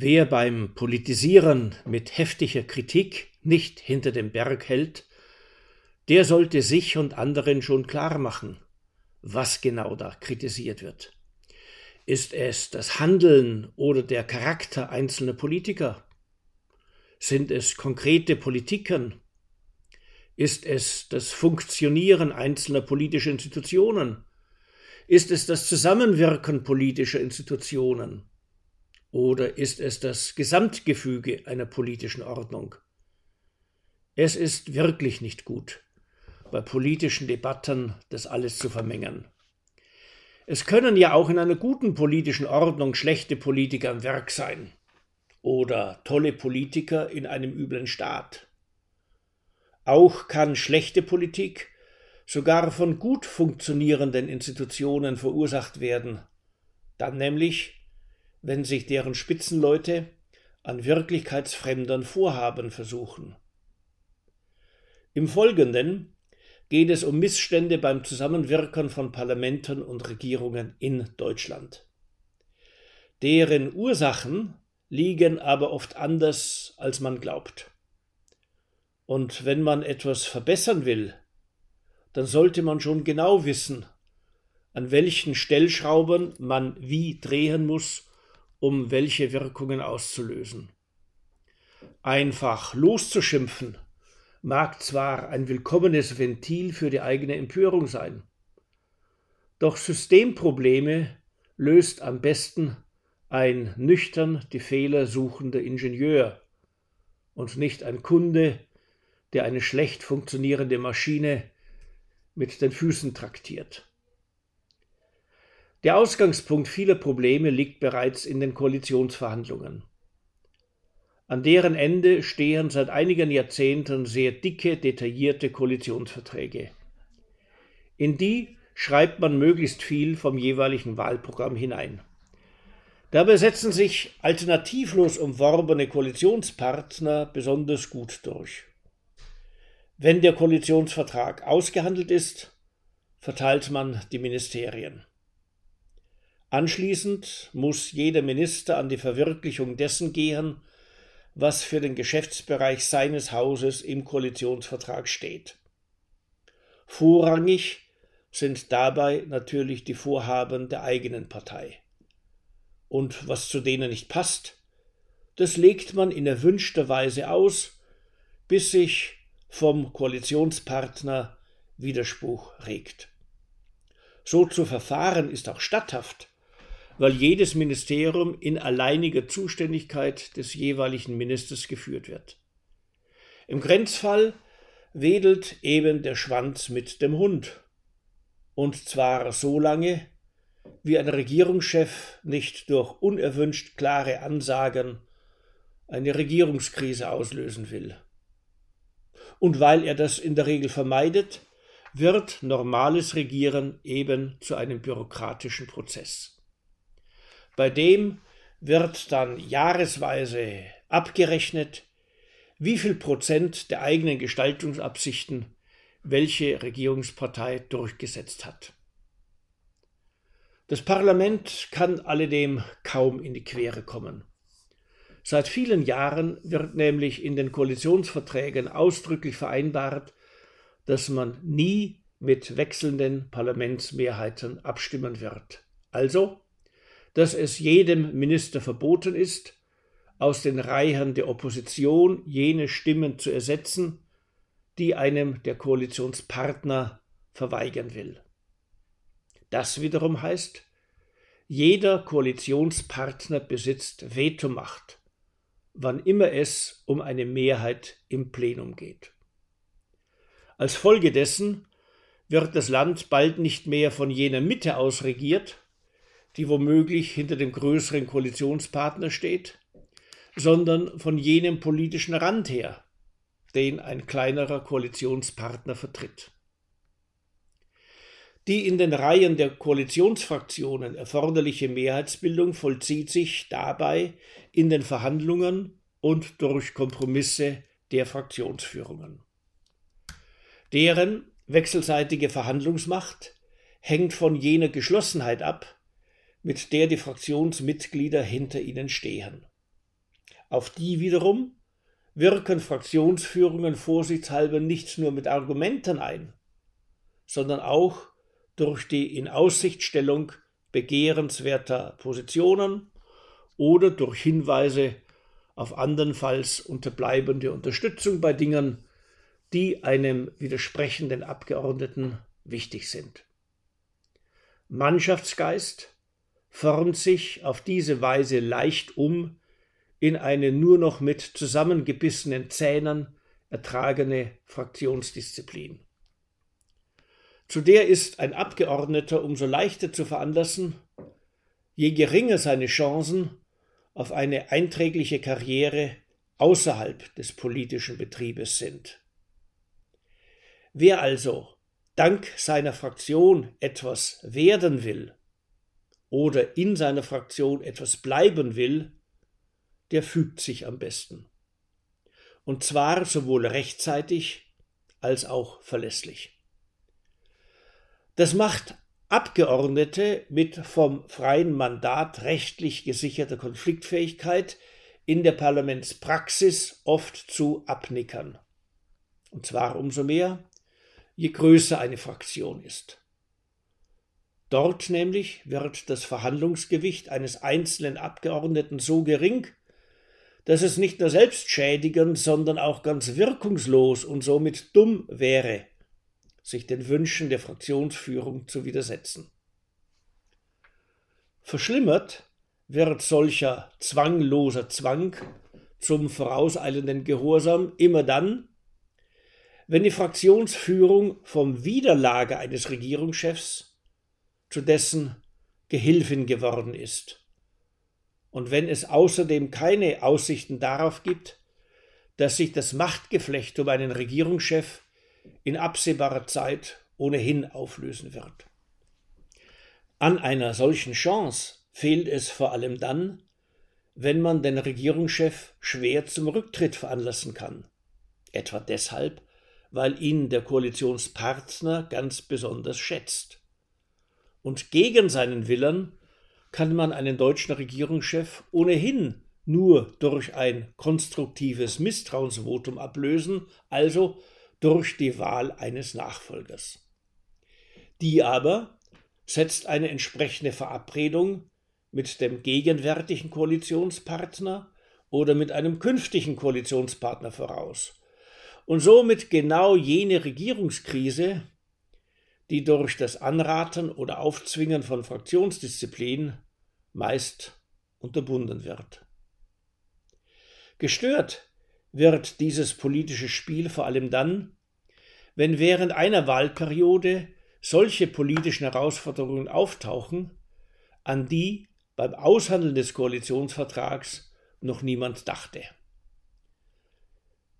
[0.00, 5.08] Wer beim Politisieren mit heftiger Kritik nicht hinter dem Berg hält,
[6.08, 8.60] der sollte sich und anderen schon klar machen,
[9.22, 11.10] was genau da kritisiert wird.
[12.06, 16.06] Ist es das Handeln oder der Charakter einzelner Politiker?
[17.18, 19.20] Sind es konkrete Politiken?
[20.36, 24.24] Ist es das Funktionieren einzelner politischer Institutionen?
[25.08, 28.30] Ist es das Zusammenwirken politischer Institutionen?
[29.10, 32.74] Oder ist es das Gesamtgefüge einer politischen Ordnung?
[34.14, 35.82] Es ist wirklich nicht gut,
[36.50, 39.26] bei politischen Debatten das alles zu vermengen.
[40.46, 44.72] Es können ja auch in einer guten politischen Ordnung schlechte Politiker am Werk sein
[45.42, 48.48] oder tolle Politiker in einem üblen Staat.
[49.84, 51.70] Auch kann schlechte Politik
[52.26, 56.20] sogar von gut funktionierenden Institutionen verursacht werden,
[56.98, 57.77] dann nämlich,
[58.48, 60.08] wenn sich deren Spitzenleute
[60.62, 63.36] an wirklichkeitsfremdern Vorhaben versuchen.
[65.14, 66.16] Im Folgenden
[66.68, 71.86] geht es um Missstände beim Zusammenwirken von Parlamenten und Regierungen in Deutschland.
[73.22, 74.54] Deren Ursachen
[74.88, 77.70] liegen aber oft anders, als man glaubt.
[79.06, 81.14] Und wenn man etwas verbessern will,
[82.12, 83.86] dann sollte man schon genau wissen,
[84.72, 88.07] an welchen Stellschrauben man wie drehen muss,
[88.60, 90.70] um welche Wirkungen auszulösen.
[92.02, 93.78] Einfach loszuschimpfen
[94.42, 98.22] mag zwar ein willkommenes Ventil für die eigene Empörung sein,
[99.58, 101.16] doch Systemprobleme
[101.56, 102.76] löst am besten
[103.28, 106.40] ein nüchtern die Fehler suchender Ingenieur
[107.34, 108.60] und nicht ein Kunde,
[109.32, 111.50] der eine schlecht funktionierende Maschine
[112.34, 113.87] mit den Füßen traktiert.
[115.84, 119.84] Der Ausgangspunkt vieler Probleme liegt bereits in den Koalitionsverhandlungen.
[121.28, 126.70] An deren Ende stehen seit einigen Jahrzehnten sehr dicke, detaillierte Koalitionsverträge.
[127.96, 132.00] In die schreibt man möglichst viel vom jeweiligen Wahlprogramm hinein.
[133.10, 138.64] Dabei setzen sich alternativlos umworbene Koalitionspartner besonders gut durch.
[139.96, 142.56] Wenn der Koalitionsvertrag ausgehandelt ist,
[143.20, 145.04] verteilt man die Ministerien.
[146.50, 150.60] Anschließend muss jeder Minister an die Verwirklichung dessen gehen,
[151.34, 155.58] was für den Geschäftsbereich seines Hauses im Koalitionsvertrag steht.
[156.86, 157.80] Vorrangig
[158.30, 161.80] sind dabei natürlich die Vorhaben der eigenen Partei.
[162.88, 164.56] Und was zu denen nicht passt,
[165.36, 167.78] das legt man in erwünschter Weise aus,
[168.48, 171.36] bis sich vom Koalitionspartner
[171.76, 173.08] Widerspruch regt.
[174.24, 176.28] So zu verfahren ist auch statthaft,
[176.98, 182.38] weil jedes Ministerium in alleiniger Zuständigkeit des jeweiligen Ministers geführt wird.
[183.46, 184.34] Im Grenzfall
[184.92, 187.60] wedelt eben der Schwanz mit dem Hund.
[188.54, 190.06] Und zwar so lange,
[190.82, 194.98] wie ein Regierungschef nicht durch unerwünscht klare Ansagen
[195.86, 197.96] eine Regierungskrise auslösen will.
[199.38, 201.40] Und weil er das in der Regel vermeidet,
[201.94, 206.37] wird normales Regieren eben zu einem bürokratischen Prozess.
[207.58, 208.20] Bei dem
[208.60, 211.88] wird dann jahresweise abgerechnet,
[212.60, 215.56] wie viel Prozent der eigenen Gestaltungsabsichten
[216.04, 218.74] welche Regierungspartei durchgesetzt hat.
[220.68, 224.22] Das Parlament kann alledem kaum in die Quere kommen.
[225.24, 230.14] Seit vielen Jahren wird nämlich in den Koalitionsverträgen ausdrücklich vereinbart,
[230.86, 235.64] dass man nie mit wechselnden Parlamentsmehrheiten abstimmen wird.
[235.90, 236.40] Also,
[237.14, 239.54] dass es jedem Minister verboten ist,
[240.18, 244.04] aus den Reihen der Opposition jene Stimmen zu ersetzen,
[244.78, 247.00] die einem der Koalitionspartner
[247.32, 248.20] verweigern will.
[249.50, 250.62] Das wiederum heißt,
[251.46, 255.00] jeder Koalitionspartner besitzt Vetomacht,
[255.72, 259.12] wann immer es um eine Mehrheit im Plenum geht.
[260.58, 261.66] Als Folge dessen
[262.28, 265.62] wird das Land bald nicht mehr von jener Mitte aus regiert,
[266.38, 269.58] die womöglich hinter dem größeren Koalitionspartner steht,
[270.36, 272.84] sondern von jenem politischen Rand her,
[273.56, 276.30] den ein kleinerer Koalitionspartner vertritt.
[278.46, 284.14] Die in den Reihen der Koalitionsfraktionen erforderliche Mehrheitsbildung vollzieht sich dabei
[284.52, 289.22] in den Verhandlungen und durch Kompromisse der Fraktionsführungen.
[290.72, 293.34] Deren wechselseitige Verhandlungsmacht
[293.80, 295.77] hängt von jener Geschlossenheit ab,
[296.42, 299.44] mit der die Fraktionsmitglieder hinter ihnen stehen.
[300.48, 301.56] Auf die wiederum
[302.14, 306.32] wirken Fraktionsführungen vorsichtshalber nicht nur mit Argumenten ein,
[307.26, 308.08] sondern auch
[308.56, 310.32] durch die Inaussichtstellung
[310.72, 312.90] begehrenswerter Positionen
[313.56, 314.96] oder durch Hinweise
[315.54, 318.84] auf andernfalls unterbleibende Unterstützung bei Dingen,
[319.52, 323.24] die einem widersprechenden Abgeordneten wichtig sind.
[324.68, 325.94] Mannschaftsgeist
[326.48, 329.38] formt sich auf diese Weise leicht um
[330.00, 333.16] in eine nur noch mit zusammengebissenen Zähnen
[333.50, 335.80] ertragene Fraktionsdisziplin.
[337.48, 340.76] Zu der ist ein Abgeordneter umso leichter zu veranlassen,
[341.74, 343.40] je geringer seine Chancen
[343.94, 345.96] auf eine einträgliche Karriere
[346.36, 349.00] außerhalb des politischen Betriebes sind.
[350.72, 351.48] Wer also
[351.96, 355.17] dank seiner Fraktion etwas werden will
[356.10, 358.92] oder in seiner Fraktion etwas bleiben will,
[359.90, 361.26] der fügt sich am besten.
[362.44, 364.54] Und zwar sowohl rechtzeitig
[365.00, 366.38] als auch verlässlich.
[368.16, 368.76] Das macht
[369.08, 374.58] Abgeordnete mit vom freien Mandat rechtlich gesicherter Konfliktfähigkeit
[375.06, 378.38] in der Parlamentspraxis oft zu Abnickern.
[379.30, 380.44] Und zwar umso mehr,
[381.16, 383.00] je größer eine Fraktion ist.
[384.50, 389.46] Dort nämlich wird das Verhandlungsgewicht eines einzelnen Abgeordneten so gering,
[390.46, 395.66] dass es nicht nur selbstschädigend, sondern auch ganz wirkungslos und somit dumm wäre,
[396.42, 399.30] sich den Wünschen der Fraktionsführung zu widersetzen.
[401.42, 402.24] Verschlimmert
[402.68, 405.16] wird solcher zwangloser Zwang
[405.78, 408.48] zum vorauseilenden Gehorsam immer dann,
[409.66, 413.67] wenn die Fraktionsführung vom Widerlager eines Regierungschefs
[414.50, 415.16] zu dessen
[415.68, 417.24] Gehilfin geworden ist.
[418.30, 421.40] Und wenn es außerdem keine Aussichten darauf gibt,
[422.16, 424.82] dass sich das Machtgeflecht um einen Regierungschef
[425.44, 428.46] in absehbarer Zeit ohnehin auflösen wird.
[429.98, 433.22] An einer solchen Chance fehlt es vor allem dann,
[433.94, 437.66] wenn man den Regierungschef schwer zum Rücktritt veranlassen kann.
[438.32, 439.22] Etwa deshalb,
[439.70, 443.37] weil ihn der Koalitionspartner ganz besonders schätzt.
[444.42, 445.92] Und gegen seinen Willen
[446.52, 454.18] kann man einen deutschen Regierungschef ohnehin nur durch ein konstruktives Misstrauensvotum ablösen, also
[454.60, 456.86] durch die Wahl eines Nachfolgers.
[458.00, 458.78] Die aber
[459.24, 461.50] setzt eine entsprechende Verabredung
[461.90, 464.70] mit dem gegenwärtigen Koalitionspartner
[465.10, 467.94] oder mit einem künftigen Koalitionspartner voraus
[468.66, 471.42] und somit genau jene Regierungskrise,
[472.50, 476.38] die durch das Anraten oder Aufzwingen von Fraktionsdisziplin
[476.92, 477.60] meist
[477.98, 479.04] unterbunden wird.
[480.78, 481.50] Gestört
[481.92, 484.56] wird dieses politische Spiel vor allem dann,
[485.34, 487.28] wenn während einer Wahlperiode
[487.60, 490.38] solche politischen Herausforderungen auftauchen,
[491.04, 495.62] an die beim Aushandeln des Koalitionsvertrags noch niemand dachte.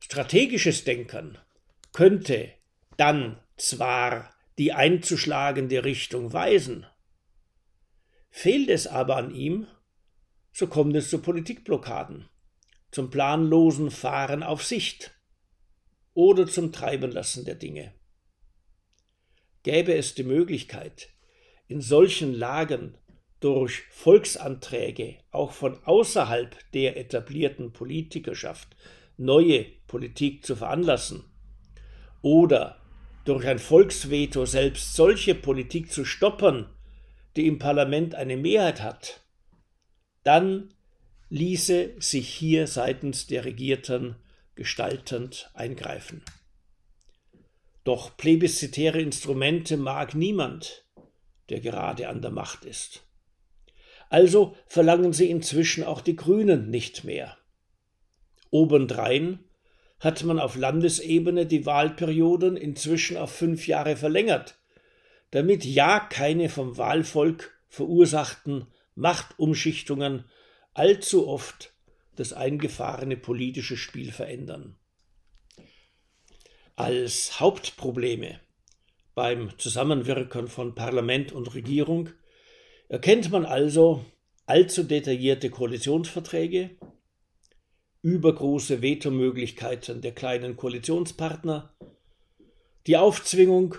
[0.00, 1.38] Strategisches Denken
[1.92, 2.52] könnte
[2.96, 6.84] dann zwar die einzuschlagende Richtung weisen,
[8.28, 9.66] fehlt es aber an ihm,
[10.52, 12.28] so kommt es zu Politikblockaden,
[12.90, 15.14] zum planlosen Fahren auf Sicht
[16.12, 17.94] oder zum Treibenlassen der Dinge.
[19.62, 21.10] Gäbe es die Möglichkeit,
[21.68, 22.98] in solchen Lagen
[23.40, 28.76] durch Volksanträge auch von außerhalb der etablierten Politikerschaft
[29.16, 31.24] neue Politik zu veranlassen
[32.22, 32.80] oder
[33.28, 36.66] durch ein Volksveto selbst solche Politik zu stoppen,
[37.36, 39.20] die im Parlament eine Mehrheit hat,
[40.24, 40.72] dann
[41.28, 44.16] ließe sich hier seitens der Regierten
[44.54, 46.22] gestaltend eingreifen.
[47.84, 50.86] Doch plebiszitäre Instrumente mag niemand,
[51.50, 53.02] der gerade an der Macht ist.
[54.08, 57.36] Also verlangen sie inzwischen auch die Grünen nicht mehr.
[58.50, 59.44] Obendrein
[60.00, 64.58] hat man auf Landesebene die Wahlperioden inzwischen auf fünf Jahre verlängert,
[65.30, 70.24] damit ja keine vom Wahlvolk verursachten Machtumschichtungen
[70.74, 71.72] allzu oft
[72.16, 74.76] das eingefahrene politische Spiel verändern.
[76.76, 78.40] Als Hauptprobleme
[79.14, 82.10] beim Zusammenwirken von Parlament und Regierung
[82.88, 84.04] erkennt man also
[84.46, 86.77] allzu detaillierte Koalitionsverträge,
[88.08, 91.74] übergroße Vetomöglichkeiten der kleinen Koalitionspartner,
[92.86, 93.74] die Aufzwingung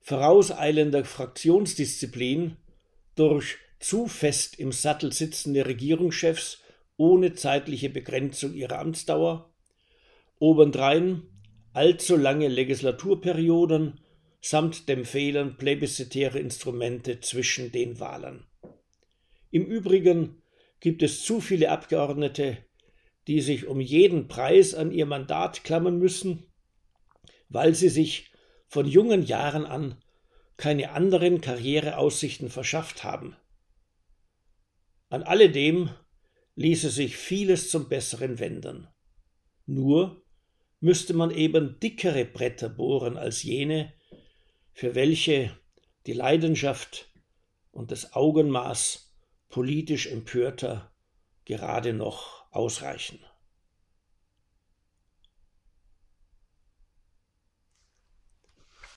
[0.00, 2.56] vorauseilender Fraktionsdisziplin
[3.14, 6.62] durch zu fest im Sattel sitzende Regierungschefs
[6.96, 9.52] ohne zeitliche Begrenzung ihrer Amtsdauer,
[10.38, 11.22] obendrein
[11.74, 14.00] allzu lange Legislaturperioden
[14.40, 18.46] samt dem Fehlen plebiszitäre Instrumente zwischen den Wahlen.
[19.50, 20.42] Im Übrigen
[20.80, 22.58] gibt es zu viele Abgeordnete,
[23.26, 26.46] die sich um jeden Preis an ihr Mandat klammern müssen,
[27.48, 28.30] weil sie sich
[28.66, 30.02] von jungen Jahren an
[30.56, 33.36] keine anderen Karriereaussichten verschafft haben.
[35.08, 35.90] An alledem
[36.54, 38.88] ließe sich vieles zum Besseren wenden.
[39.66, 40.24] Nur
[40.80, 43.94] müsste man eben dickere Bretter bohren als jene,
[44.72, 45.56] für welche
[46.06, 47.10] die Leidenschaft
[47.70, 49.14] und das Augenmaß
[49.48, 50.92] politisch Empörter
[51.44, 53.20] gerade noch ausreichen.